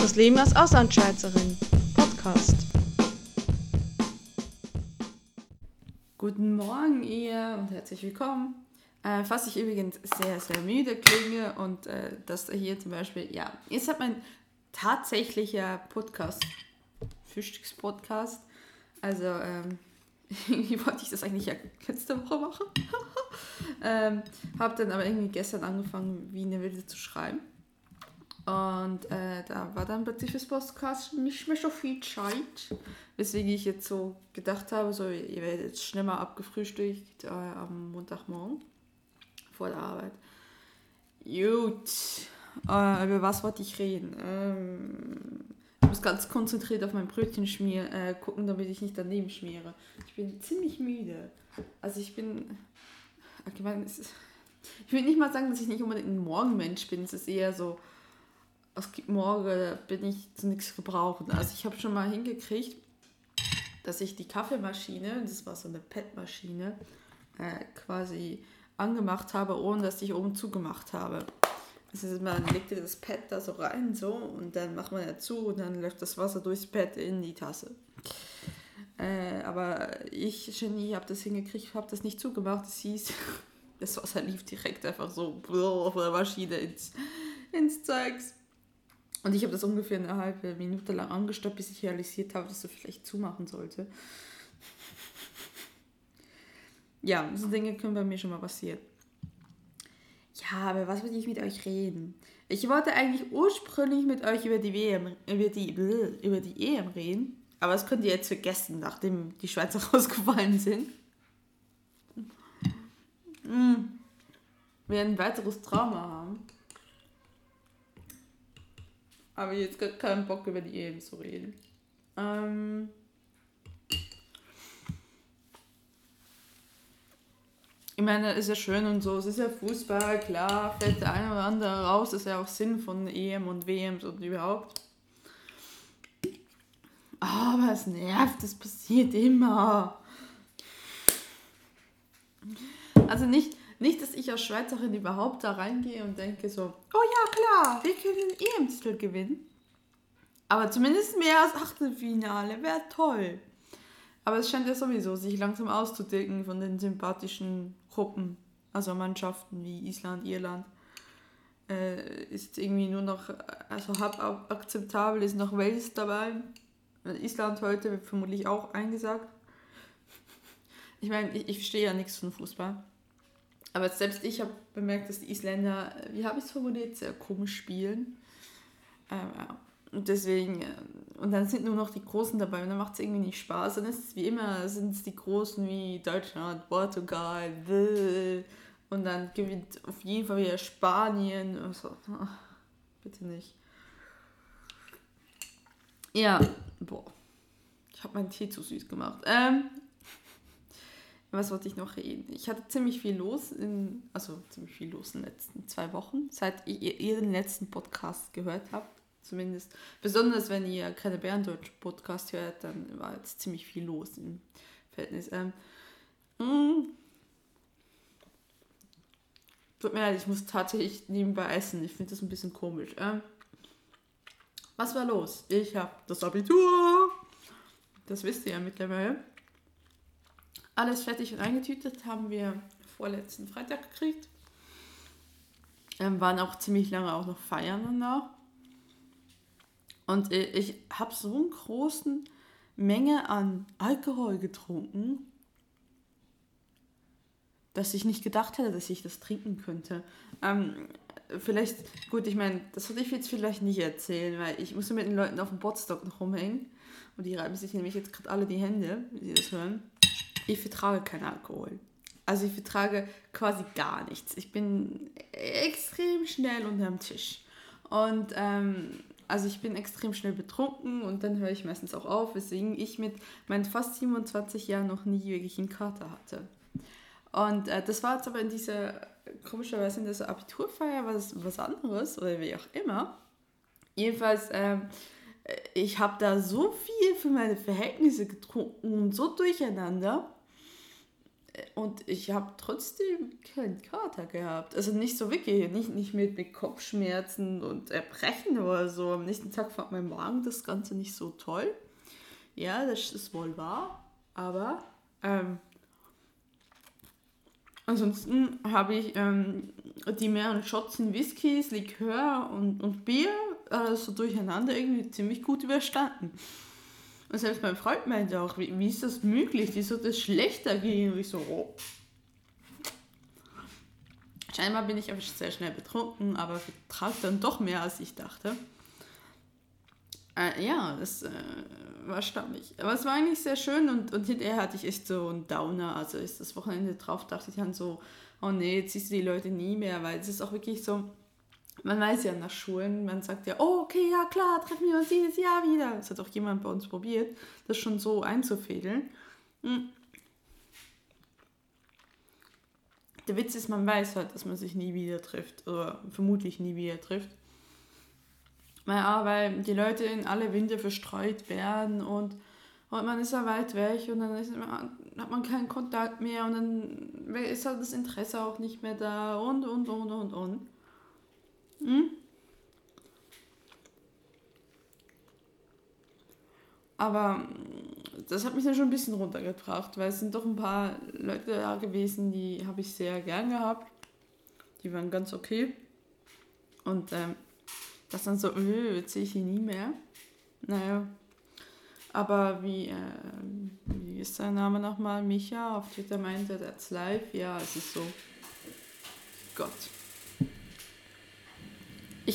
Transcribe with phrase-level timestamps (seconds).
[0.00, 1.58] Das Leben als Auslandschweizerin.
[1.94, 2.54] Podcast.
[6.16, 8.54] Guten Morgen, ihr und herzlich willkommen.
[9.02, 13.52] Äh, falls ich übrigens sehr, sehr müde klinge und äh, das hier zum Beispiel, ja,
[13.68, 14.22] jetzt hat mein
[14.72, 16.44] tatsächlicher Podcast,
[17.26, 18.40] Frühstückspodcast.
[19.02, 19.78] Also, ähm,
[20.48, 21.54] irgendwie wollte ich das eigentlich ja
[21.88, 22.66] letzte Woche machen.
[23.82, 24.22] ähm,
[24.60, 27.40] habe dann aber irgendwie gestern angefangen, wie eine Wilde zu schreiben.
[28.48, 32.74] Und äh, da war dann plötzlich fürs Podcast nicht mehr so viel Zeit.
[33.18, 37.92] Weswegen ich jetzt so gedacht habe, so, ihr werdet jetzt schnell mal abgefrühstückt äh, am
[37.92, 38.62] Montagmorgen
[39.52, 40.12] vor der Arbeit.
[41.24, 41.90] Gut,
[42.68, 44.16] äh, über was wollte ich reden?
[44.24, 45.40] Ähm,
[45.82, 49.74] ich muss ganz konzentriert auf mein Brötchen schmier, äh, gucken, damit ich nicht daneben schmiere.
[50.06, 51.30] Ich bin ziemlich müde.
[51.82, 52.56] Also ich bin...
[53.54, 54.10] Ich, meine, ist,
[54.86, 57.04] ich will nicht mal sagen, dass ich nicht unbedingt ein Morgenmensch bin.
[57.04, 57.78] Es ist eher so
[58.78, 61.30] es gibt morgen, bin ich zu nichts gebrauchen.
[61.30, 62.76] Also ich habe schon mal hingekriegt,
[63.84, 66.76] dass ich die Kaffeemaschine, das war so eine PET-Maschine,
[67.38, 68.44] äh, quasi
[68.76, 71.26] angemacht habe, ohne dass ich oben zugemacht habe.
[71.92, 75.46] Also man legte das Pad da so rein, so, und dann macht man ja zu
[75.46, 77.70] und dann läuft das Wasser durchs Pad in die Tasse.
[78.98, 82.66] Äh, aber ich, Genie, habe das hingekriegt, habe das nicht zugemacht.
[82.66, 83.12] Es hieß,
[83.80, 86.92] das Wasser lief direkt einfach so auf der Maschine ins,
[87.52, 88.34] ins Zeugs.
[89.24, 92.62] Und ich habe das ungefähr eine halbe Minute lang angestoppt, bis ich realisiert habe, dass
[92.62, 93.86] du vielleicht zumachen sollte.
[97.02, 98.78] Ja, so Dinge können bei mir schon mal passieren.
[100.34, 102.14] Ja, aber was wollte ich mit euch reden?
[102.48, 105.70] Ich wollte eigentlich ursprünglich mit euch über die WM, über die,
[106.22, 107.42] über die EM reden.
[107.60, 110.90] Aber das könnt ihr jetzt vergessen, nachdem die Schweizer rausgefallen sind.
[113.42, 113.74] Mm.
[114.86, 116.38] Wir ein weiteres Trauma haben.
[119.38, 121.54] Aber jetzt keinen Bock über die EM zu reden.
[122.16, 122.88] Ähm
[127.94, 131.30] ich meine, ist ja schön und so, es ist ja Fußball, klar, fällt der eine
[131.30, 134.82] oder andere raus, das ist ja auch Sinn von EM und WMs und überhaupt.
[137.20, 140.00] Aber es nervt, das passiert immer.
[143.06, 147.30] Also nicht, nicht, dass ich als Schweizerin überhaupt da reingehe und denke so, oh ja,
[147.30, 149.46] klar, wir können den EM-Titel gewinnen.
[150.48, 153.38] Aber zumindest mehr als Achtelfinale wäre toll.
[154.24, 158.36] Aber es scheint ja sowieso sich langsam auszudecken von den sympathischen Gruppen,
[158.72, 160.66] also Mannschaften wie Island, Irland.
[161.68, 163.30] Äh, ist irgendwie nur noch,
[163.68, 164.18] also halb
[164.50, 166.32] akzeptabel, ist noch Wales dabei.
[167.04, 169.28] Island heute wird vermutlich auch eingesagt.
[171.00, 172.82] Ich meine, ich, ich verstehe ja nichts von Fußball.
[173.78, 177.56] Aber selbst ich habe bemerkt, dass die Isländer, wie habe ich es formuliert, sehr komisch
[177.56, 178.16] spielen.
[179.08, 179.30] Ähm.
[179.92, 180.66] Und deswegen, äh,
[181.18, 183.76] und dann sind nur noch die Großen dabei und dann macht es irgendwie nicht Spaß.
[183.76, 187.52] Dann ist es wie immer, sind es die Großen wie Deutschland, Portugal,
[188.90, 191.56] und dann gewinnt auf jeden Fall wieder Spanien.
[191.58, 192.38] Also, ach,
[193.02, 193.54] bitte nicht.
[196.12, 196.40] Ja,
[196.80, 197.04] boah.
[197.92, 199.22] Ich habe meinen Tee zu süß gemacht.
[199.24, 199.70] Ähm,
[201.30, 202.32] was wollte ich noch reden?
[202.32, 206.28] Ich hatte ziemlich viel los, in, also ziemlich viel los in den letzten zwei Wochen,
[206.30, 208.98] seit ihr, ihr den letzten Podcast gehört habt.
[209.22, 209.74] Zumindest.
[210.00, 214.40] Besonders wenn ihr keine Bärendeutsch Podcast hört, dann war jetzt ziemlich viel los im
[214.92, 215.30] Verhältnis.
[215.32, 215.52] Ähm,
[216.38, 216.94] mm.
[219.80, 221.84] Tut mir leid, ich muss tatsächlich nebenbei essen.
[221.84, 222.96] Ich finde das ein bisschen komisch.
[222.96, 223.20] Ähm,
[224.76, 225.44] was war los?
[225.48, 227.12] Ich habe das Abitur.
[228.06, 229.22] Das wisst ihr ja mittlerweile.
[230.78, 232.54] Alles fertig und eingetütet haben wir
[232.96, 234.28] vorletzten Freitag gekriegt.
[235.98, 238.30] Ähm, waren auch ziemlich lange auch noch feiern danach.
[240.06, 242.20] Und ich habe so eine große
[242.76, 245.26] Menge an Alkohol getrunken,
[247.74, 250.04] dass ich nicht gedacht hätte, dass ich das trinken könnte.
[250.42, 250.86] Ähm,
[251.40, 255.08] vielleicht, gut, ich meine, das würde ich jetzt vielleicht nicht erzählen, weil ich musste mit
[255.08, 256.70] den Leuten auf dem Botstock noch rumhängen.
[257.16, 259.82] Und die reiben sich nämlich jetzt gerade alle die Hände, wie sie das hören
[260.48, 261.78] ich vertrage keinen Alkohol.
[262.26, 264.36] Also ich vertrage quasi gar nichts.
[264.36, 267.42] Ich bin extrem schnell unterm Tisch.
[267.88, 272.34] Und ähm, also ich bin extrem schnell betrunken und dann höre ich meistens auch auf,
[272.34, 273.14] weswegen ich mit
[273.46, 276.48] meinen fast 27 Jahren noch nie wirklich einen Kater hatte.
[277.32, 279.06] Und äh, das war jetzt aber in dieser,
[279.48, 283.18] komischerweise in dieser Abiturfeier was, was anderes oder wie auch immer.
[283.94, 284.88] Jedenfalls, ähm,
[285.74, 290.28] ich habe da so viel für meine Verhältnisse getrunken und so durcheinander
[291.74, 294.74] und ich habe trotzdem keinen Kater gehabt.
[294.74, 299.12] Also nicht so wirklich, nicht, nicht mit, mit Kopfschmerzen und Erbrechen oder so.
[299.12, 301.72] Am nächsten Tag fand mein Magen das Ganze nicht so toll.
[302.54, 304.04] Ja, das ist wohl wahr.
[304.34, 304.84] Aber
[305.22, 305.58] ähm,
[307.86, 309.72] ansonsten habe ich ähm,
[310.20, 313.30] die mehreren Shots in Whiskys, Likör und, und Bier
[313.70, 316.32] also durcheinander irgendwie ziemlich gut überstanden.
[317.30, 319.74] Und selbst mein Freund meinte auch, wie, wie ist das möglich?
[319.74, 321.12] Wie soll das schlechter gehen?
[321.12, 321.74] Und ich so, oh.
[324.54, 328.56] Scheinbar bin ich einfach sehr schnell betrunken, aber vertrag dann doch mehr, als ich dachte.
[330.36, 331.30] Äh, ja, das äh,
[332.06, 332.74] war erstaunlich.
[332.78, 335.96] Aber es war eigentlich sehr schön und, und hinterher hatte ich echt so einen Downer.
[335.96, 338.00] Also ist das Wochenende drauf, dachte ich dann so,
[338.40, 341.04] oh nee, jetzt siehst du die Leute nie mehr, weil es ist auch wirklich so,
[341.84, 345.10] man weiß ja nach Schulen, man sagt ja, oh, okay, ja klar, treffen wir uns
[345.10, 345.92] jedes Jahr wieder.
[345.96, 347.36] Das hat auch jemand bei uns probiert,
[347.66, 349.10] das schon so einzufädeln.
[349.62, 349.88] Hm.
[353.26, 356.76] Der Witz ist, man weiß halt, dass man sich nie wieder trifft oder vermutlich nie
[356.76, 357.28] wieder trifft.
[358.86, 362.34] Ja, weil die Leute in alle Winde verstreut werden und,
[362.88, 366.54] und man ist ja weit weg und dann ist, hat man keinen Kontakt mehr und
[366.54, 370.66] dann ist halt das Interesse auch nicht mehr da und und und und und.
[371.80, 372.10] Hm?
[376.96, 377.46] Aber
[378.28, 381.52] das hat mich dann schon ein bisschen runtergebracht, weil es sind doch ein paar Leute
[381.52, 383.90] da gewesen, die habe ich sehr gern gehabt.
[384.82, 385.74] Die waren ganz okay.
[386.84, 387.36] Und ähm,
[388.10, 389.92] das dann so, öh, jetzt sehe ich ihn nie mehr.
[390.62, 391.06] Naja.
[392.12, 392.94] Aber wie, äh,
[393.84, 395.22] wie ist sein Name nochmal?
[395.22, 397.32] Micha auf Twitter meinte, that's live.
[397.32, 398.02] Ja, es ist so.
[399.54, 399.97] Gott.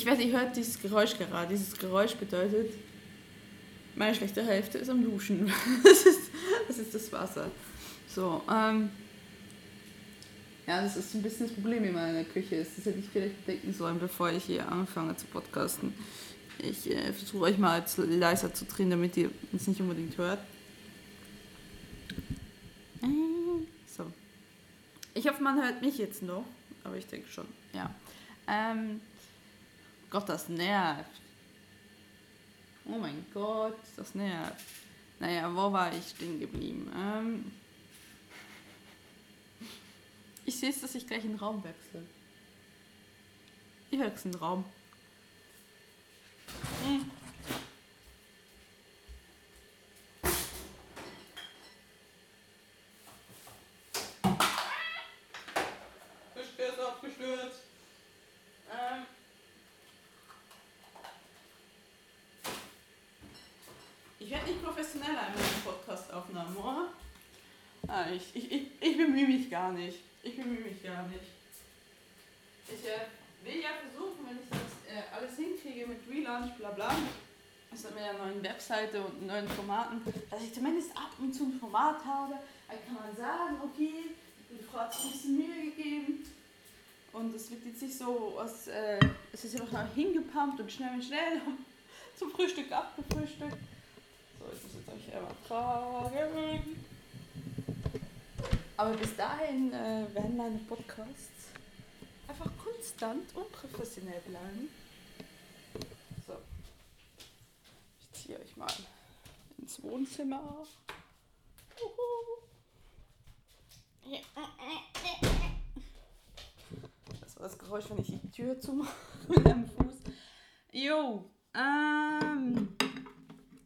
[0.04, 1.48] Ich weiß, ihr hört dieses Geräusch gerade.
[1.48, 2.74] Dieses Geräusch bedeutet,
[3.94, 5.50] meine schlechte Hälfte ist am Duschen.
[5.82, 6.30] das, ist,
[6.68, 7.50] das ist das Wasser.
[8.06, 8.90] So, ähm.
[10.66, 12.58] Ja, das ist ein bisschen das Problem in meiner Küche.
[12.58, 15.94] Das hätte ich vielleicht bedenken sollen, bevor ich hier anfange zu podcasten.
[16.58, 20.40] Ich äh, versuche euch mal leiser zu drehen, damit ihr uns nicht unbedingt hört.
[23.86, 24.04] So.
[25.14, 26.44] Ich hoffe, man hört mich jetzt noch,
[26.84, 27.88] aber ich denke schon, ja.
[28.46, 29.00] Ähm,
[30.14, 31.10] Gott, das nervt.
[32.84, 34.64] Oh mein Gott, das nervt.
[35.18, 36.88] Naja, wo war ich stehen geblieben?
[36.96, 37.52] Ähm
[40.44, 42.06] ich sehe es, dass ich gleich in den Raum wechsle.
[43.90, 44.64] Ich wechsle den Raum.
[46.84, 47.10] Hm.
[56.36, 57.62] Gestürzt, abgestürzt.
[58.70, 59.06] Ähm
[64.24, 66.88] Ich werde nicht professioneller in meinen Podcast-Aufnahmen, oder?
[67.94, 70.00] Ah, ich, ich, ich, ich bemühe mich gar nicht.
[70.24, 71.22] Ich bemühe mich gar nicht.
[72.66, 73.06] Ich äh,
[73.46, 76.92] will ja versuchen, wenn ich das äh, alles hinkriege mit Relaunch, bla bla,
[77.70, 81.60] also mit einer neuen Webseite und neuen Formaten, dass ich zumindest ab und zu ein
[81.60, 82.34] Format habe,
[82.66, 84.10] dann kann man sagen, okay,
[84.50, 86.26] die Frau hat sich ein bisschen Mühe gegeben
[87.12, 88.98] und es wird jetzt nicht so, als, äh,
[89.32, 91.40] es ist noch hingepumpt und schnell und schnell
[92.18, 93.62] zum Frühstück abgefrühstückt.
[94.40, 96.93] So, ich muss jetzt euch einmal tragen.
[98.76, 101.48] Aber bis dahin äh, werden meine Podcasts
[102.26, 104.68] einfach konstant und professionell bleiben.
[106.26, 106.34] So.
[108.00, 108.72] Ich ziehe euch mal
[109.58, 110.66] ins Wohnzimmer.
[117.20, 118.94] Das war das Geräusch, wenn ich die Tür zumache
[119.28, 119.94] mit einem Fuß.
[120.72, 122.76] Jo, ähm.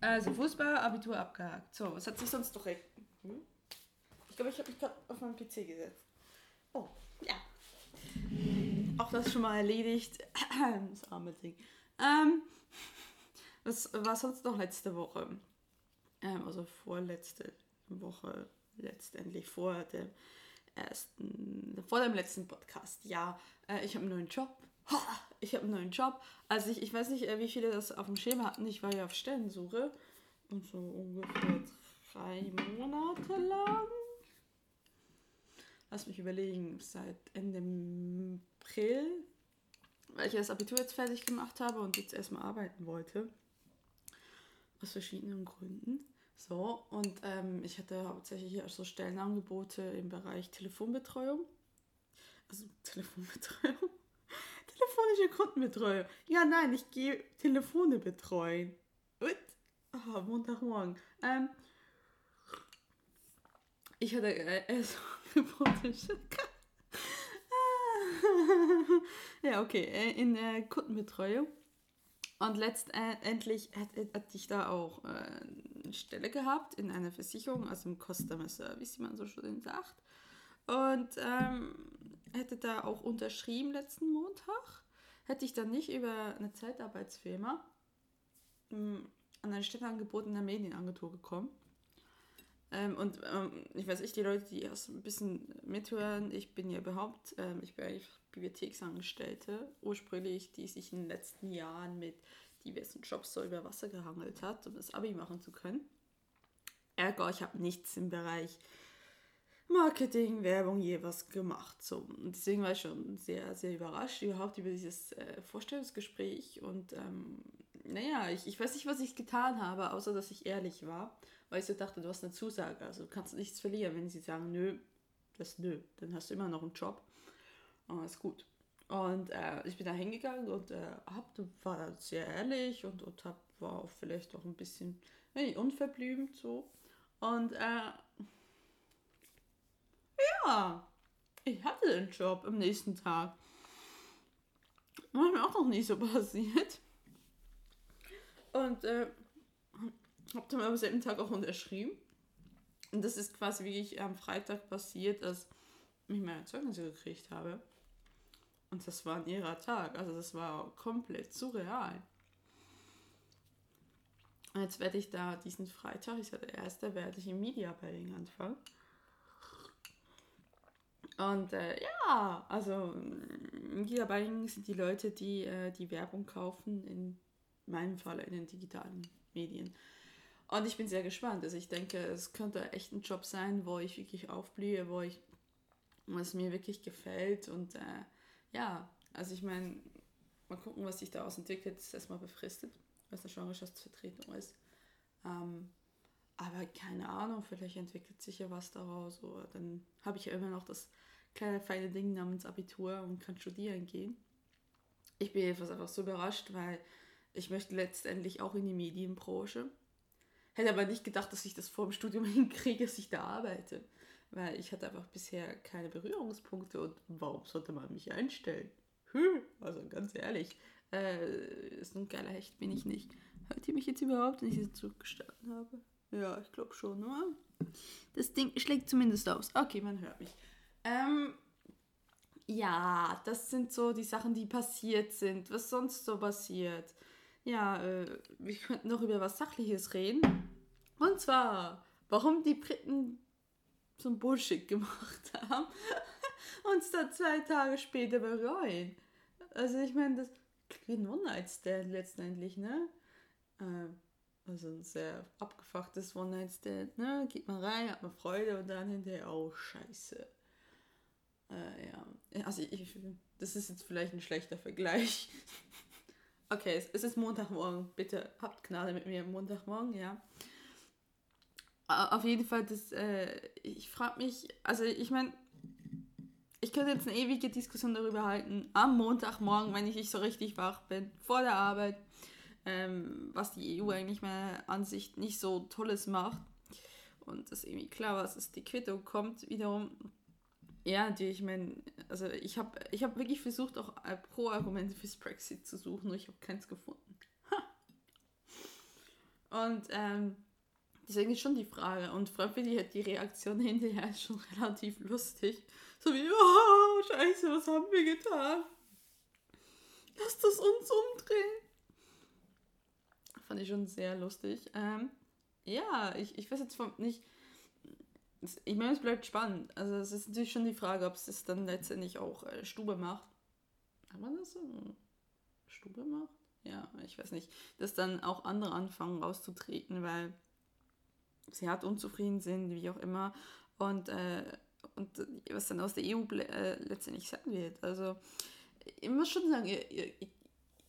[0.01, 1.75] Also Fußball, Abitur abgehakt.
[1.75, 2.67] So, was hat sich sonst noch...
[2.67, 3.43] Hm?
[4.39, 6.07] Glaube, ich habe mich gerade auf meinen PC gesetzt.
[6.73, 6.89] Oh,
[7.23, 7.35] ja.
[8.97, 10.17] Auch das schon mal erledigt.
[10.91, 11.57] Das arme Ding.
[11.99, 12.43] Ähm,
[13.65, 15.29] was war sonst noch letzte Woche?
[16.23, 17.53] Ähm, also vorletzte
[17.89, 20.09] Woche letztendlich vor dem
[20.77, 23.05] ersten, vor dem letzten Podcast.
[23.05, 24.57] Ja, äh, ich habe einen neuen Job.
[25.41, 26.23] Ich habe einen neuen Job.
[26.47, 28.69] Also ich, ich weiß nicht, äh, wie viele das auf dem Schema hatten.
[28.69, 29.91] Ich war ja auf Stellensuche.
[30.49, 31.61] Und so ungefähr
[32.13, 33.98] drei Monate lang.
[35.91, 37.61] Lass mich überlegen, seit Ende
[38.61, 39.05] April,
[40.09, 43.29] weil ich das Abitur jetzt fertig gemacht habe und jetzt erstmal arbeiten wollte.
[44.83, 46.01] Aus verschiedenen Gründen.
[46.37, 51.45] So, und ähm, ich hatte hauptsächlich so Stellenangebote im Bereich Telefonbetreuung.
[52.49, 53.91] Also Telefonbetreuung.
[54.67, 56.07] Telefonische Kundenbetreuung.
[56.27, 58.75] Ja, nein, ich gehe Telefone betreuen.
[59.19, 59.37] Und?
[59.95, 60.97] Oh, Montagmorgen.
[61.23, 61.49] Ähm,
[63.99, 64.97] ich hatte äh, erst
[65.39, 66.09] Nebenberuflich.
[69.43, 71.47] ja, okay, äh, in der Kundenbetreuung.
[72.41, 77.99] Und letztendlich hätte ich da auch äh, eine Stelle gehabt in einer Versicherung, also im
[77.99, 80.03] Customer Service, wie man so schön sagt.
[80.67, 81.75] Und ähm,
[82.33, 84.85] hätte da auch unterschrieben letzten Montag.
[85.25, 87.65] Hätte ich dann nicht über eine Zeitarbeitsfirma
[88.71, 89.11] ähm,
[89.43, 91.49] an eine Stelle angeboten in der Medienagentur gekommen.
[92.71, 96.71] Ähm, und ähm, ich weiß nicht, die Leute, die erst ein bisschen mithören, ich bin
[96.71, 102.21] ja überhaupt, ähm, ich bin eigentlich Bibliotheksangestellte, ursprünglich, die sich in den letzten Jahren mit
[102.65, 105.81] diversen Jobs so über Wasser gehangelt hat, um das Abi machen zu können.
[106.97, 108.59] Ergo, ich habe nichts im Bereich
[109.69, 111.83] Marketing, Werbung je was gemacht.
[111.83, 111.99] So.
[111.99, 116.63] Und deswegen war ich schon sehr, sehr überrascht überhaupt über dieses äh, Vorstellungsgespräch.
[116.63, 117.43] Und ähm,
[117.89, 121.19] naja, ich, ich weiß nicht, was ich getan habe, außer dass ich ehrlich war,
[121.51, 123.95] weil ich so dachte, du hast eine Zusage, also du kannst nichts verlieren.
[123.97, 124.79] Wenn sie sagen, nö,
[125.37, 127.03] das nö, dann hast du immer noch einen Job.
[127.87, 128.45] Und ist gut.
[128.89, 133.41] Und äh, ich bin da hingegangen und äh, hab, war sehr ehrlich und, und hab,
[133.59, 135.01] war auch vielleicht auch ein bisschen
[135.35, 136.71] hey, unverblümt so.
[137.21, 137.93] Und äh,
[140.45, 140.89] ja,
[141.45, 143.37] ich hatte den Job am nächsten Tag.
[145.13, 146.81] War mir auch noch nie so passiert.
[148.69, 149.07] Und äh,
[150.35, 151.93] hab dann am selben Tag auch unterschrieben.
[152.93, 155.49] Und das ist quasi wirklich am Freitag passiert, dass
[156.07, 157.61] ich meine Zeugnisse gekriegt habe.
[158.71, 159.99] Und das war ein ihrer Tag.
[159.99, 162.03] Also das war komplett surreal.
[164.55, 167.73] Und jetzt werde ich da diesen Freitag, ist ja der erste, werde ich im Media
[167.73, 168.57] Buying anfangen.
[171.19, 172.95] Und äh, ja, also
[173.53, 177.19] Media Buying sind die Leute, die äh, die Werbung kaufen, in
[177.71, 179.03] meinem Fall in den digitalen
[179.35, 179.75] Medien.
[180.49, 181.45] Und ich bin sehr gespannt.
[181.45, 185.19] Also ich denke, es könnte echt ein Job sein, wo ich wirklich aufblühe, wo ich
[186.07, 187.49] was mir wirklich gefällt.
[187.49, 188.03] Und äh,
[188.53, 189.77] ja, also ich meine,
[190.49, 191.77] mal gucken, was sich daraus entwickelt.
[191.77, 192.73] Das ist erstmal befristet,
[193.11, 194.55] was eine Schwangerschaftsvertretung ist.
[195.25, 195.69] Ähm,
[196.37, 199.23] aber keine Ahnung, vielleicht entwickelt sich ja was daraus.
[199.23, 200.89] Oder dann habe ich ja immer noch das
[201.35, 204.17] kleine feine Ding namens Abitur und kann studieren gehen.
[205.19, 206.79] Ich bin jedenfalls einfach so überrascht, weil
[207.33, 209.71] ich möchte letztendlich auch in die Medienbranche.
[210.53, 213.85] Hätte aber nicht gedacht, dass ich das vor dem Studium hinkriege, dass ich da arbeite.
[214.31, 218.71] Weil ich hatte einfach bisher keine Berührungspunkte und warum sollte man mich einstellen?
[219.13, 220.57] Hm, also ganz ehrlich,
[220.93, 223.11] äh, ist ein geiler Hecht bin ich nicht.
[223.49, 225.81] Hört ihr mich jetzt überhaupt, wenn ich diesen Zug gestartet habe?
[226.11, 227.27] Ja, ich glaube schon, oder?
[228.15, 229.51] Das Ding schlägt zumindest aus.
[229.55, 230.35] Okay, man hört mich.
[230.85, 231.35] Ähm,
[232.47, 235.51] ja, das sind so die Sachen, die passiert sind.
[235.51, 236.95] Was sonst so passiert?
[237.49, 238.05] Ja, äh,
[238.39, 240.21] wir könnten noch über was Sachliches reden.
[240.99, 243.19] Und zwar, warum die Briten
[243.97, 245.67] so ein Bullshit gemacht haben
[246.65, 248.95] und es dann zwei Tage später bereuen.
[249.55, 250.29] Also ich meine, das
[250.69, 252.91] klingt One-Night-Stand letztendlich, ne?
[253.61, 253.89] Äh,
[254.47, 257.27] also ein sehr abgefucktes One-Night-Stand, ne?
[257.33, 260.29] Geht man rein, hat man Freude und dann hinterher, oh scheiße.
[261.51, 262.95] Äh, ja, also ich,
[263.39, 265.31] das ist jetzt vielleicht ein schlechter Vergleich.
[266.51, 267.91] Okay, es, ist Montagmorgen.
[267.95, 270.17] Bitte habt Gnade mit mir Montagmorgen, ja.
[271.89, 275.33] Auf jeden Fall, das, äh, ich frage mich, also ich meine,
[276.61, 280.57] ich könnte jetzt eine ewige Diskussion darüber halten, am Montagmorgen, wenn ich nicht so richtig
[280.57, 281.97] wach bin, vor der Arbeit,
[282.67, 286.39] ähm, was die EU eigentlich meiner Ansicht nicht so Tolles macht.
[287.21, 289.91] Und das irgendwie klar was ist, die Quittung kommt wiederum
[290.89, 291.77] ja, natürlich, ich meine,
[292.09, 293.93] also ich habe ich hab wirklich versucht, auch
[294.31, 297.19] Pro-Argumente fürs Brexit zu suchen, und ich habe keins gefunden.
[299.51, 300.37] und ähm,
[301.07, 305.63] deswegen ist schon die Frage, und freiwillig hat die Reaktion hinterher schon relativ lustig.
[305.99, 308.65] So wie, oh, scheiße, was haben wir getan?
[310.19, 311.63] Lass das uns umdrehen.
[313.47, 314.71] Fand ich schon sehr lustig.
[314.75, 315.11] Ähm,
[315.65, 317.23] ja, ich, ich weiß jetzt nicht
[318.41, 319.77] ich meine, es bleibt spannend.
[319.77, 323.29] Also es ist natürlich schon die Frage, ob es dann letztendlich auch äh, Stube macht.
[324.09, 324.61] Kann man das so?
[325.67, 326.33] Stube macht?
[326.63, 327.51] Ja, ich weiß nicht.
[327.79, 330.33] Dass dann auch andere anfangen rauszutreten, weil
[331.51, 333.35] sie halt unzufrieden sind, wie auch immer.
[333.79, 334.45] Und, äh,
[334.95, 337.83] und was dann aus der EU äh, letztendlich sein wird.
[337.83, 338.17] Also
[339.01, 340.13] ich muss schon sagen, ihr, ihr,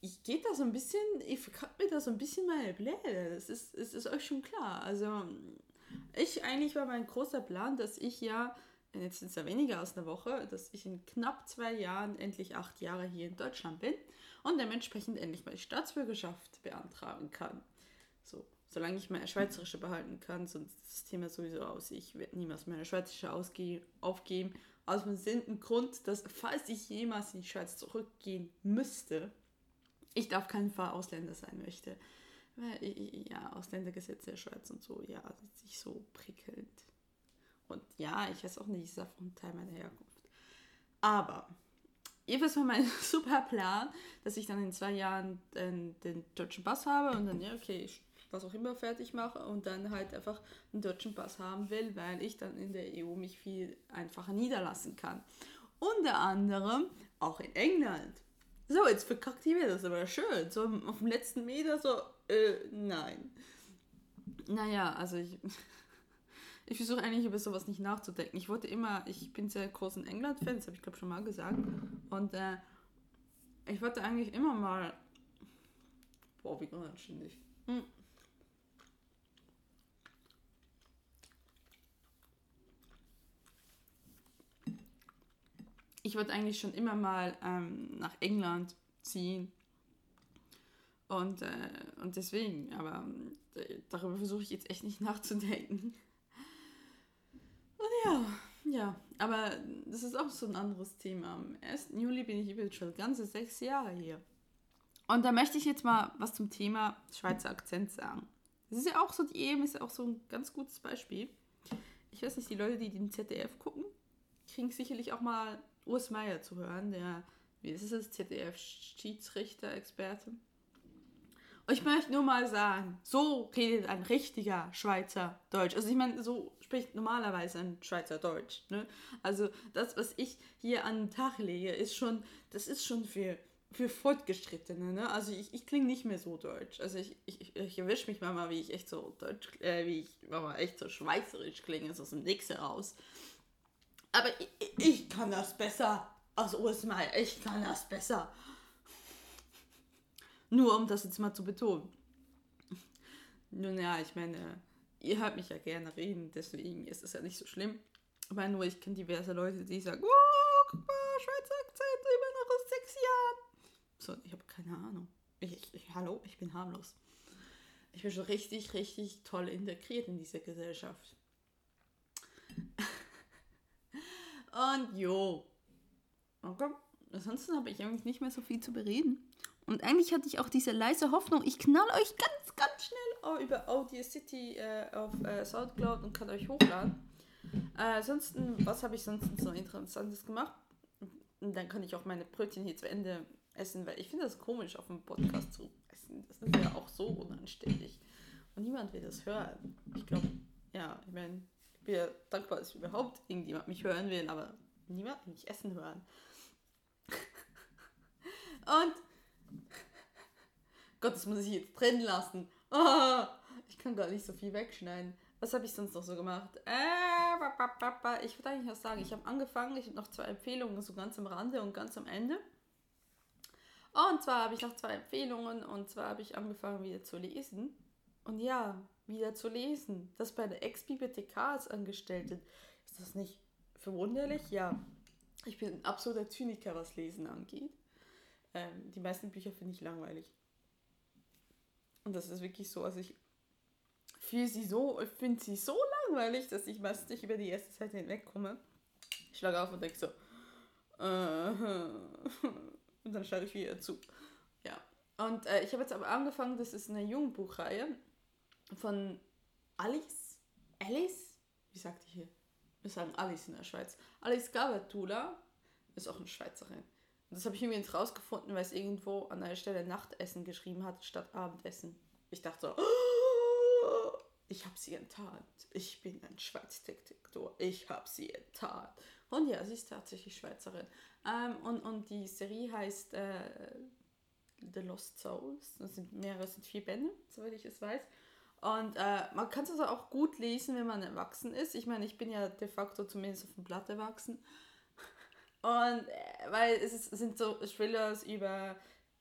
[0.01, 3.32] ich gehe da so ein bisschen, ich verkaufe mir da so ein bisschen meine Pläne.
[3.34, 4.82] Das ist, es ist euch schon klar.
[4.84, 5.25] Also
[6.13, 8.56] ich eigentlich war mein großer Plan, dass ich ja,
[8.94, 12.56] jetzt sind es ja weniger als eine Woche, dass ich in knapp zwei Jahren endlich
[12.56, 13.94] acht Jahre hier in Deutschland bin
[14.44, 17.62] und dementsprechend endlich meine Staatsbürgerschaft beantragen kann.
[18.24, 21.91] So, solange ich meine Schweizerische behalten kann, sonst ist das Thema sowieso aus.
[21.91, 23.32] Ich werde niemals meine Schweizerische
[24.01, 24.53] aufgeben.
[24.86, 29.32] Aus dem bestimmten Grund, dass falls ich jemals in die Schweiz zurückgehen müsste,
[30.15, 31.96] ich auf keinen Fall Ausländer sein möchte.
[32.82, 36.86] Ja, Ausländergesetze der Schweiz und so, ja, das ist so prickelnd.
[37.68, 40.20] Und ja, ich weiß auch nicht, ist ein Teil meiner Herkunft.
[41.01, 41.48] Aber
[42.25, 43.89] jedenfalls war mein super Plan,
[44.24, 47.88] dass ich dann in zwei Jahren den, den deutschen Pass habe und dann, ja, okay,
[48.32, 52.22] was auch immer fertig mache und dann halt einfach einen deutschen Pass haben will, weil
[52.22, 55.24] ich dann in der EU mich viel einfacher niederlassen kann.
[55.80, 56.86] Unter anderem
[57.20, 58.22] auch in England.
[58.68, 60.51] So, jetzt verkackt ihr das aber schön.
[60.51, 63.31] So auf dem letzten Meter so, äh, nein.
[64.48, 65.39] Naja, also ich,
[66.65, 68.38] ich versuche eigentlich über sowas nicht nachzudenken.
[68.38, 71.59] Ich wollte immer, ich bin sehr großen England-Fan, das habe ich glaube schon mal gesagt.
[72.09, 72.57] Und äh,
[73.65, 74.93] ich wollte eigentlich immer mal.
[76.41, 77.38] Boah, wie unanständig.
[77.65, 77.83] Hm.
[86.01, 89.51] Ich wollte eigentlich schon immer mal ähm, nach England ziehen.
[91.10, 91.70] Und, äh,
[92.01, 93.06] und deswegen, aber
[93.56, 95.96] äh, darüber versuche ich jetzt echt nicht nachzudenken.
[97.78, 98.25] Und ja,
[98.63, 99.51] ja, aber
[99.86, 101.34] das ist auch so ein anderes Thema.
[101.34, 101.89] Am 1.
[101.94, 104.22] Juli bin ich übrigens schon ganze sechs Jahre hier.
[105.08, 108.28] Und da möchte ich jetzt mal was zum Thema Schweizer Akzent sagen.
[108.70, 111.28] Das ist ja auch so, die EM ist ja auch so ein ganz gutes Beispiel.
[112.12, 113.84] Ich weiß nicht, die Leute, die den ZDF gucken,
[114.54, 117.24] kriegen sicherlich auch mal Urs Meier zu hören, der,
[117.62, 120.34] wie ist es, ZDF-Schiedsrichter-Experte.
[121.72, 125.76] Ich möchte nur mal sagen, so redet ein richtiger Schweizer Deutsch.
[125.76, 128.64] Also ich meine, so spricht normalerweise ein Schweizer Deutsch.
[128.70, 128.88] Ne?
[129.22, 133.38] Also das, was ich hier an den Tag lege, ist schon, das ist schon für,
[133.72, 134.94] für Fortgeschrittene.
[134.94, 135.10] Ne?
[135.12, 136.80] Also ich, ich klinge nicht mehr so deutsch.
[136.80, 140.18] Also ich, ich, ich erwische mich manchmal, wie ich echt so deutsch, äh, wie ich
[140.30, 142.96] manchmal echt so schweizerisch klinge, so aus dem Nix heraus.
[144.12, 147.16] Aber ich, ich kann das besser als Osmar.
[147.16, 148.32] Ich kann das besser.
[150.50, 151.89] Nur um das jetzt mal zu betonen.
[153.51, 154.62] Nun ja, ich meine,
[155.01, 157.79] ihr hört mich ja gerne reden, deswegen ist es ja nicht so schlimm.
[158.29, 162.50] Aber nur, ich kenne diverse Leute, die sagen, oh, guck mal, Schweizer Akzent, immer noch
[162.55, 163.38] aus sechs Jahren.
[163.98, 165.07] So, ich habe keine Ahnung.
[165.40, 166.96] Ich, ich, hallo, ich bin harmlos.
[167.94, 171.16] Ich bin schon richtig, richtig toll integriert in diese Gesellschaft.
[174.51, 175.46] Und jo.
[176.42, 176.70] Okay.
[177.12, 179.27] Ansonsten habe ich eigentlich nicht mehr so viel zu bereden.
[179.70, 183.70] Und eigentlich hatte ich auch diese leise Hoffnung, ich knall euch ganz, ganz schnell über
[183.70, 186.96] Audio City äh, auf äh, Soundcloud und kann euch hochladen.
[187.77, 190.53] Äh, ansonsten, was habe ich sonst so Interessantes gemacht?
[191.40, 194.40] Und dann kann ich auch meine Brötchen hier zu Ende essen, weil ich finde das
[194.40, 196.25] komisch, auf dem Podcast zu essen.
[196.27, 198.00] Das ist ja auch so unanständig.
[198.55, 199.75] Und niemand will das hören.
[199.96, 200.27] Ich glaube,
[200.74, 201.44] ja, ich meine,
[201.75, 204.51] ich bin ja dankbar, dass überhaupt irgendjemand mich hören will, aber
[204.88, 206.01] niemand will mich essen hören.
[208.66, 208.96] Und
[211.01, 212.50] Gott, das muss ich jetzt drin lassen.
[212.72, 213.24] Oh,
[213.68, 215.14] ich kann gar nicht so viel wegschneiden.
[215.40, 216.50] Was habe ich sonst noch so gemacht?
[216.66, 220.94] Äh, ich würde eigentlich auch sagen, ich habe angefangen, ich habe noch zwei Empfehlungen, so
[220.94, 222.38] ganz am Rande und ganz am Ende.
[223.94, 227.75] Und zwar habe ich noch zwei Empfehlungen und zwar habe ich angefangen wieder zu lesen.
[228.24, 230.14] Und ja, wieder zu lesen.
[230.18, 232.40] Das bei der Ex-Bibliothek als Angestellte.
[232.85, 233.40] Ist das nicht
[233.75, 234.51] verwunderlich?
[234.51, 234.77] Ja.
[235.46, 237.72] Ich bin ein absoluter Zyniker, was Lesen angeht.
[238.53, 240.25] Ähm, die meisten Bücher finde ich langweilig.
[242.09, 243.15] Und das ist wirklich so, also ich
[244.17, 247.98] finde sie so, finde sie so langweilig, dass ich meist nicht über die erste Seite
[247.98, 248.59] hinwegkomme.
[249.31, 250.07] Ich schlage auf und denke so,
[250.98, 251.50] äh,
[253.03, 254.00] und dann schlage ich wieder zu.
[254.65, 254.81] Ja.
[255.24, 257.95] Und äh, ich habe jetzt aber angefangen, das ist eine Jugendbuchreihe
[258.74, 259.19] von
[259.77, 260.39] Alice,
[260.79, 261.35] Alice,
[261.74, 262.27] wie sagt die hier?
[262.81, 263.95] Wir sagen Alice in der Schweiz.
[264.22, 265.37] Alice Gabertula
[265.93, 266.83] ist auch eine Schweizerin.
[267.29, 271.03] Und das habe ich übrigens rausgefunden, weil es irgendwo an einer Stelle Nachtessen geschrieben hat,
[271.05, 272.00] statt Abendessen.
[272.31, 272.83] Ich dachte so,
[274.48, 275.68] ich habe sie enttarnt.
[275.72, 277.53] Ich bin ein Schweizdetektor.
[277.59, 278.89] Ich habe sie enttarnt.
[279.29, 280.87] Und ja, sie ist tatsächlich Schweizerin.
[281.25, 283.75] Ähm, und, und die Serie heißt äh,
[284.74, 285.75] The Lost Souls.
[285.77, 288.01] Das sind mehrere, sind vier Bände, soweit ich es weiß.
[288.61, 291.75] Und äh, man kann es also auch gut lesen, wenn man erwachsen ist.
[291.75, 294.44] Ich meine, ich bin ja de facto zumindest auf dem Blatt erwachsen.
[295.61, 298.75] Und äh, weil es, ist, es sind so Thrillers über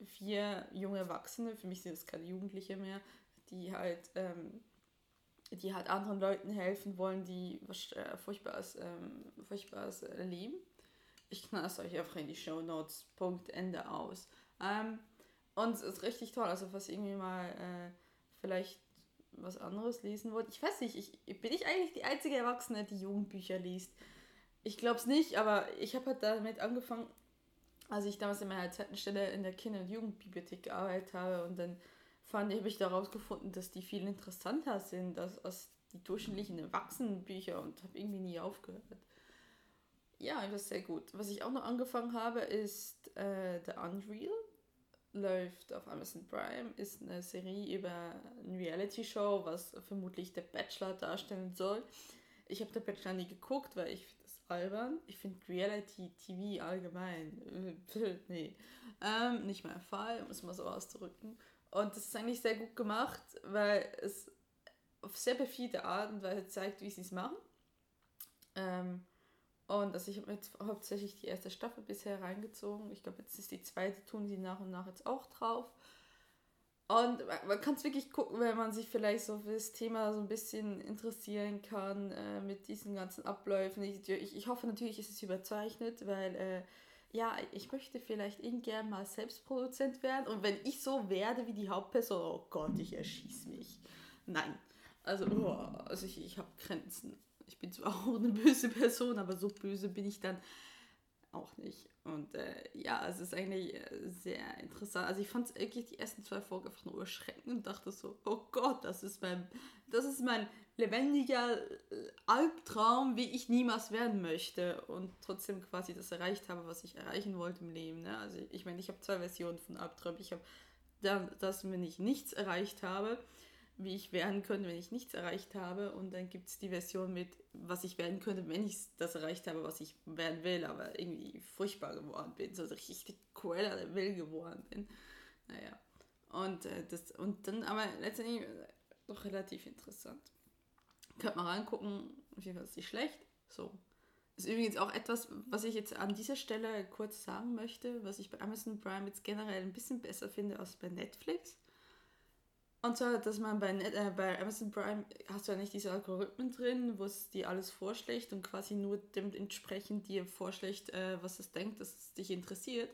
[0.04, 3.00] vier junge Erwachsene, für mich sind es keine Jugendliche mehr,
[3.50, 4.60] die halt, ähm,
[5.50, 10.54] die halt anderen Leuten helfen wollen, die was äh, Furchtbares, ähm, Furchtbares erleben.
[11.30, 14.28] Ich knall es euch einfach in die Show Notes, Punkt, Ende aus.
[14.60, 14.98] Ähm,
[15.54, 17.90] und es ist richtig toll, also was irgendwie mal äh,
[18.40, 18.80] vielleicht
[19.32, 20.50] was anderes lesen wollte.
[20.50, 23.92] Ich weiß nicht, ich, bin ich eigentlich die einzige Erwachsene, die Jugendbücher liest?
[24.62, 27.06] Ich glaube es nicht, aber ich habe halt damit angefangen,
[27.88, 31.58] als ich damals in meiner zweiten Stelle in der Kinder- und Jugendbibliothek gearbeitet habe und
[31.58, 31.76] dann
[32.24, 36.58] fand ich, habe ich daraus gefunden, dass die viel interessanter sind als, als die durchschnittlichen
[36.58, 38.82] Erwachsenenbücher und habe irgendwie nie aufgehört.
[40.18, 41.04] Ja, das ist sehr gut.
[41.14, 44.34] Was ich auch noch angefangen habe, ist äh, The Unreal.
[45.14, 47.90] Läuft auf Amazon Prime, ist eine Serie über
[48.44, 51.82] eine Reality-Show, was vermutlich der Bachelor darstellen soll.
[52.46, 54.06] Ich habe der Bachelor nie geguckt, weil ich
[54.48, 54.98] albern.
[55.06, 57.82] Ich finde Reality-TV allgemein,
[58.28, 58.56] nee,
[59.00, 61.38] ähm, nicht mein Fall, muss man so ausdrücken.
[61.70, 64.30] Und das ist eigentlich sehr gut gemacht, weil es
[65.02, 67.36] auf sehr perfide Art und Weise zeigt, wie sie es machen.
[68.54, 69.04] Ähm,
[69.66, 72.90] und also ich habe jetzt hauptsächlich die erste Staffel bisher reingezogen.
[72.90, 75.70] Ich glaube, jetzt ist die zweite, tun sie nach und nach jetzt auch drauf.
[76.88, 80.20] Und man kann es wirklich gucken, wenn man sich vielleicht so für das Thema so
[80.20, 83.82] ein bisschen interessieren kann äh, mit diesen ganzen Abläufen.
[83.82, 86.62] Ich, ich, hoffe natürlich, ist es überzeichnet, weil äh,
[87.12, 90.28] ja, ich möchte vielleicht irgendwann mal Selbstproduzent werden.
[90.28, 93.80] Und wenn ich so werde wie die Hauptperson, oh Gott, ich erschieße mich.
[94.24, 94.58] Nein.
[95.02, 95.48] Also, oh,
[95.84, 99.88] also ich, ich habe Grenzen ich bin zwar auch eine böse Person, aber so böse
[99.88, 100.36] bin ich dann
[101.38, 101.88] auch nicht.
[102.04, 105.06] Und äh, ja, es ist eigentlich äh, sehr interessant.
[105.06, 108.18] Also ich fand es wirklich die ersten zwei Folgen einfach nur erschreckend und dachte so,
[108.24, 109.46] oh Gott, das ist mein,
[109.88, 114.80] das ist mein lebendiger äh, Albtraum, wie ich niemals werden möchte.
[114.82, 118.02] Und trotzdem quasi das erreicht habe, was ich erreichen wollte im Leben.
[118.02, 118.16] Ne?
[118.18, 120.20] Also ich meine, ich habe zwei Versionen von Albträumen.
[120.20, 120.42] Ich habe
[121.38, 123.18] das, wenn ich nichts erreicht habe
[123.78, 125.92] wie ich werden könnte, wenn ich nichts erreicht habe.
[125.94, 129.46] Und dann gibt es die Version mit, was ich werden könnte, wenn ich das erreicht
[129.46, 134.14] habe, was ich werden will, aber irgendwie furchtbar geworden bin, so richtig Cruella der Will
[134.14, 134.88] geworden bin.
[135.46, 135.80] Naja.
[136.30, 138.66] Und, äh, das, und dann aber letztendlich äh,
[139.06, 140.20] doch relativ interessant.
[141.18, 143.18] Könnt mal reingucken, auf jeden Fall ist nicht schlecht.
[143.48, 143.72] So.
[144.36, 148.30] Ist übrigens auch etwas, was ich jetzt an dieser Stelle kurz sagen möchte, was ich
[148.30, 151.58] bei Amazon Prime jetzt generell ein bisschen besser finde als bei Netflix
[152.82, 156.52] und zwar, dass man bei, äh, bei Amazon Prime hast du ja nicht diese Algorithmen
[156.52, 161.50] drin, wo es dir alles vorschlägt und quasi nur dementsprechend dir vorschlägt, äh, was es
[161.50, 162.90] denkt, dass es dich interessiert.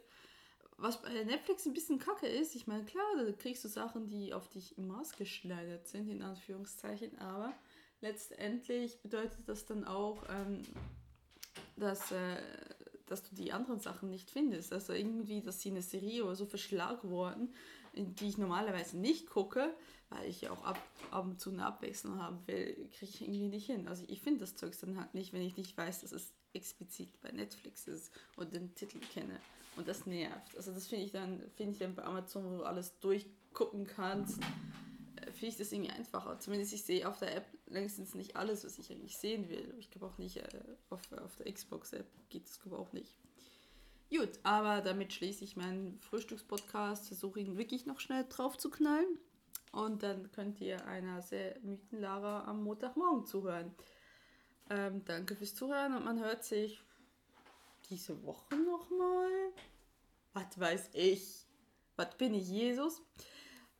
[0.79, 4.33] Was bei Netflix ein bisschen kacke ist, ich meine, klar, da kriegst du Sachen, die
[4.33, 7.53] auf dich maßgeschneidert sind, in Anführungszeichen, aber
[8.01, 10.63] letztendlich bedeutet das dann auch, ähm,
[11.77, 12.37] dass, äh,
[13.07, 14.73] dass du die anderen Sachen nicht findest.
[14.73, 17.55] Also irgendwie, dass sie eine Serie oder so verschlagworten,
[17.97, 19.75] die ich normalerweise nicht gucke,
[20.11, 20.81] weil ich ja auch ab,
[21.11, 23.89] ab und zu eine Abwechslung haben will, kriege ich irgendwie nicht hin.
[23.89, 27.21] Also ich finde das Zeug dann halt nicht, wenn ich nicht weiß, dass es explizit
[27.21, 29.41] bei Netflix ist und den Titel kenne.
[29.77, 30.57] Und das nervt.
[30.57, 34.41] Also das finde ich dann, finde ich dann bei Amazon, wo du alles durchgucken kannst,
[35.17, 36.39] äh, finde ich das irgendwie einfacher.
[36.39, 39.75] Zumindest ich sehe auf der App längstens nicht alles, was ich eigentlich sehen will.
[39.79, 40.49] Ich glaube auch nicht, äh,
[40.91, 43.17] auf, auf der Xbox-App geht es glaube auch nicht.
[44.11, 49.19] Gut, aber damit schließe ich meinen Frühstückspodcast, versuche ihn wirklich noch schnell drauf zu knallen.
[49.73, 53.75] Und dann könnt ihr einer sehr müden Lara am Montagmorgen zuhören.
[54.71, 56.83] Ähm, danke fürs Zuhören und man hört sich
[57.91, 59.53] diese Woche nochmal.
[60.33, 61.47] Was weiß ich?
[61.97, 63.03] Was bin ich, Jesus?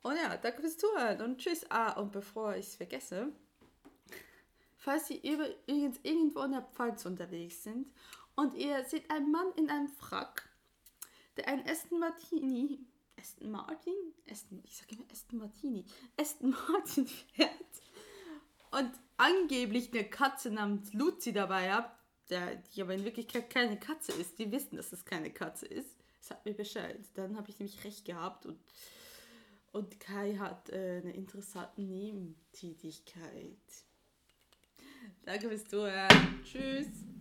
[0.03, 1.65] Und ja, danke fürs Zuhören und tschüss.
[1.69, 3.31] Ah, und bevor ich es vergesse,
[4.75, 7.87] falls ihr übrigens irgendwo in der Pfalz unterwegs sind
[8.35, 10.49] und ihr seht einen Mann in einem Frack,
[11.37, 12.79] der einen Aston Martini,
[13.19, 13.93] Aston Martin?
[14.29, 15.85] Aston, ich sage immer Aston Martini,
[16.19, 17.51] Aston Martin fährt
[18.71, 21.97] und angeblich eine Katze namens Luzi dabei hat,
[22.29, 24.37] der, die aber in Wirklichkeit keine Katze ist.
[24.39, 25.95] Die wissen, dass es keine Katze ist.
[26.19, 26.99] Sagt mir Bescheid.
[27.13, 28.59] Dann habe ich nämlich recht gehabt und,
[29.71, 33.57] und Kai hat äh, eine interessante Nebentätigkeit.
[35.23, 36.43] Danke fürs Zuhören.
[36.43, 37.14] Tschüss.